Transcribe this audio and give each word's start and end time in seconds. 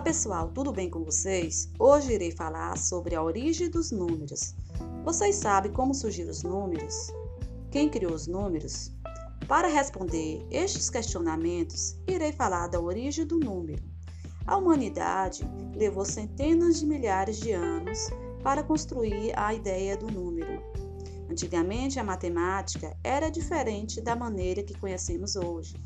pessoal, 0.00 0.48
tudo 0.48 0.72
bem 0.72 0.90
com 0.90 1.04
vocês? 1.04 1.70
Hoje 1.78 2.12
irei 2.12 2.32
falar 2.32 2.76
sobre 2.76 3.14
a 3.14 3.22
origem 3.22 3.70
dos 3.70 3.92
números. 3.92 4.52
Vocês 5.04 5.36
sabem 5.36 5.70
como 5.70 5.94
surgiram 5.94 6.32
os 6.32 6.42
números? 6.42 7.12
Quem 7.70 7.88
criou 7.88 8.12
os 8.12 8.26
números? 8.26 8.90
Para 9.46 9.68
responder 9.68 10.44
estes 10.50 10.90
questionamentos, 10.90 11.96
irei 12.08 12.32
falar 12.32 12.66
da 12.66 12.80
origem 12.80 13.24
do 13.24 13.38
número. 13.38 13.80
A 14.48 14.56
humanidade 14.56 15.48
levou 15.76 16.04
centenas 16.04 16.80
de 16.80 16.86
milhares 16.86 17.38
de 17.38 17.52
anos 17.52 18.10
para 18.42 18.64
construir 18.64 19.32
a 19.38 19.54
ideia 19.54 19.96
do 19.96 20.08
número. 20.10 20.60
Antigamente, 21.30 22.00
a 22.00 22.04
matemática 22.04 22.96
era 23.04 23.30
diferente 23.30 24.00
da 24.00 24.16
maneira 24.16 24.60
que 24.64 24.76
conhecemos 24.76 25.36
hoje. 25.36 25.76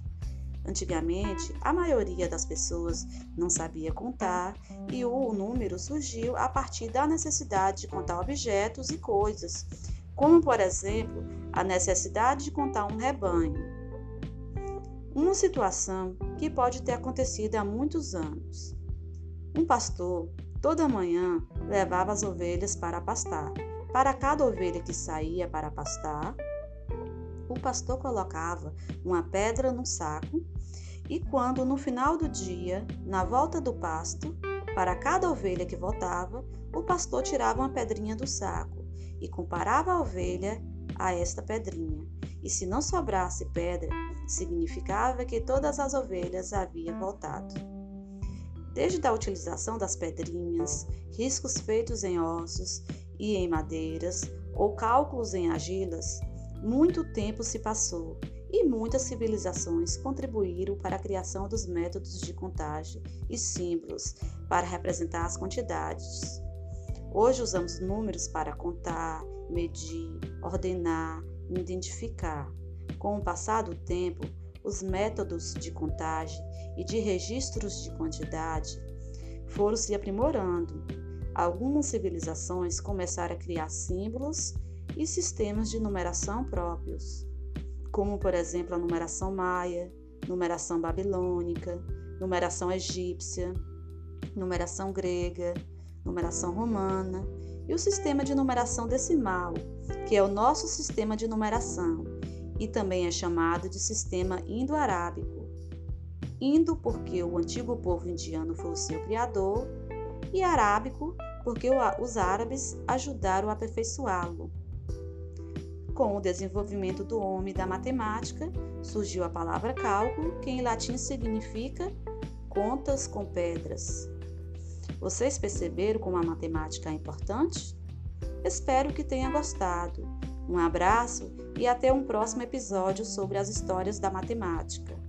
Antigamente, 0.64 1.54
a 1.61 1.72
maioria 1.72 2.29
das 2.29 2.44
pessoas 2.44 3.04
não 3.36 3.50
sabia 3.50 3.93
contar 3.93 4.54
e 4.90 5.04
o 5.04 5.32
número 5.32 5.79
surgiu 5.79 6.36
a 6.36 6.48
partir 6.48 6.89
da 6.89 7.07
necessidade 7.07 7.82
de 7.82 7.89
contar 7.89 8.20
objetos 8.20 8.90
e 8.90 8.98
coisas, 8.98 9.67
como, 10.14 10.40
por 10.40 10.61
exemplo, 10.61 11.25
a 11.53 11.64
necessidade 11.64 12.44
de 12.44 12.50
contar 12.53 12.86
um 12.86 12.96
rebanho. 12.96 13.82
Uma 15.14 15.34
situação 15.34 16.17
que 16.39 16.48
pode 16.48 16.82
ter 16.82 16.92
acontecido 16.92 17.56
há 17.56 17.64
muitos 17.64 18.14
anos. 18.14 18.75
Um 19.58 19.67
pastor, 19.67 20.31
toda 20.61 20.89
manhã, 20.89 21.42
levava 21.68 22.12
as 22.12 22.22
ovelhas 22.22 22.76
para 22.76 23.00
pastar. 23.00 23.53
Para 23.92 24.14
cada 24.14 24.46
ovelha 24.46 24.81
que 24.81 24.94
saía 24.94 25.46
para 25.46 25.70
pastar, 25.70 26.34
o 27.52 27.61
pastor 27.61 27.98
colocava 27.98 28.74
uma 29.04 29.22
pedra 29.22 29.72
no 29.72 29.84
saco 29.84 30.44
e 31.08 31.20
quando 31.20 31.64
no 31.64 31.76
final 31.76 32.16
do 32.16 32.28
dia, 32.28 32.86
na 33.05 33.25
volta 33.25 33.61
do 33.61 33.75
pasto, 33.75 34.36
para 34.75 34.97
cada 34.97 35.31
ovelha 35.31 35.67
que 35.67 35.77
voltava, 35.77 36.44
o 36.75 36.83
pastor 36.83 37.22
tirava 37.22 37.61
uma 37.61 37.69
pedrinha 37.69 38.17
do 38.17 38.27
saco 38.27 38.84
e 39.20 39.28
comparava 39.28 39.92
a 39.92 40.00
ovelha 40.00 40.62
a 40.97 41.12
esta 41.14 41.42
pedrinha. 41.42 42.06
E 42.42 42.48
se 42.48 42.67
não 42.67 42.81
sobrasse 42.81 43.44
pedra, 43.50 43.91
significava 44.27 45.25
que 45.25 45.41
todas 45.41 45.78
as 45.78 45.94
ovelhas 45.94 46.53
haviam 46.53 46.98
voltado. 46.98 47.55
Desde 48.75 49.06
a 49.06 49.12
utilização 49.12 49.77
das 49.77 49.94
pedrinhas, 49.94 50.87
riscos 51.16 51.59
feitos 51.59 52.03
em 52.05 52.19
ossos 52.19 52.83
e 53.19 53.37
em 53.37 53.48
madeiras, 53.48 54.22
ou 54.55 54.75
cálculos 54.75 55.34
em 55.34 55.50
argilas, 55.50 56.20
muito 56.63 57.05
tempo 57.13 57.43
se 57.43 57.59
passou 57.59 58.19
e 58.51 58.65
muitas 58.65 59.03
civilizações 59.03 59.97
contribuíram 59.97 60.77
para 60.77 60.97
a 60.97 60.99
criação 60.99 61.49
dos 61.49 61.67
métodos 61.67 62.21
de 62.21 62.33
contagem 62.33 63.03
e 63.29 63.37
símbolos 63.37 64.15
para 64.49 64.67
representar 64.67 65.25
as 65.25 65.37
quantidades. 65.37 66.41
Hoje 67.13 67.43
usamos 67.43 67.81
números 67.81 68.29
para 68.29 68.55
contar, 68.55 69.25
medir, 69.51 70.09
ordenar, 70.43 71.23
identificar. 71.51 72.51
Com 72.99 73.19
o 73.19 73.23
passar 73.23 73.63
do 73.63 73.75
tempo, 73.75 74.25
os 74.63 74.83
métodos 74.83 75.55
de 75.55 75.73
contagem 75.73 76.41
e 76.77 76.85
de 76.85 77.01
registros 77.01 77.83
de 77.83 77.91
quantidade 77.97 78.81
foram 79.49 79.77
se 79.77 79.95
aprimorando. 79.95 80.85
Algumas 81.35 81.87
civilizações 81.87 82.81
começaram 82.81 83.35
a 83.35 83.39
criar 83.39 83.69
símbolos 83.69 84.55
e 84.97 85.07
sistemas 85.07 85.71
de 85.71 85.81
numeração 85.81 86.45
próprios, 86.45 87.27
como 87.91 88.19
por 88.19 88.35
exemplo 88.35 88.75
a 88.75 88.79
numeração 88.79 89.34
maia, 89.34 89.93
numeração 90.29 90.81
babilônica, 90.81 91.83
numeração 92.21 92.71
egípcia, 92.71 93.53
numeração 94.34 94.93
grega, 94.93 95.55
numeração 96.05 96.53
romana 96.53 97.27
e 97.69 97.75
o 97.75 97.78
sistema 97.78 98.25
de 98.25 98.34
numeração 98.34 98.87
decimal, 98.87 99.55
que 100.09 100.16
é 100.16 100.22
o 100.22 100.28
nosso 100.28 100.66
sistema 100.66 101.16
de 101.16 101.28
numeração 101.28 102.05
e 102.59 102.69
também 102.69 103.06
é 103.06 103.11
chamado 103.11 103.69
de 103.69 103.78
sistema 103.78 104.41
indo-arábico. 104.47 105.43
Indo 106.41 106.77
porque 106.77 107.22
o 107.22 107.39
antigo 107.39 107.77
povo 107.77 108.09
indiano 108.09 108.55
foi 108.55 108.72
o 108.72 108.77
seu 108.77 109.03
criador 109.05 109.66
e 110.33 110.43
arábico 110.43 111.15
porque 111.45 111.69
os 112.00 112.16
árabes 112.16 112.77
ajudaram 112.87 113.49
a 113.49 113.53
aperfeiçoá-lo. 113.53 114.50
Com 115.94 116.16
o 116.16 116.20
desenvolvimento 116.20 117.04
do 117.04 117.20
homem 117.20 117.53
da 117.53 117.66
matemática, 117.66 118.50
surgiu 118.82 119.25
a 119.25 119.28
palavra 119.28 119.75
cálculo, 119.75 120.41
que 120.41 120.50
em 120.50 120.62
latim 120.62 120.97
significa 120.97 121.92
contas 122.48 123.06
com 123.06 123.26
pedras. 123.26 124.08
Vocês 124.98 125.36
perceberam 125.36 126.00
como 126.00 126.16
a 126.16 126.22
matemática 126.22 126.88
é 126.88 126.92
importante? 126.92 127.76
Espero 128.44 128.92
que 128.92 129.04
tenha 129.04 129.30
gostado. 129.30 130.06
Um 130.48 130.58
abraço 130.58 131.30
e 131.58 131.66
até 131.66 131.92
um 131.92 132.04
próximo 132.04 132.42
episódio 132.42 133.04
sobre 133.04 133.36
as 133.36 133.48
histórias 133.48 133.98
da 133.98 134.10
matemática. 134.10 135.02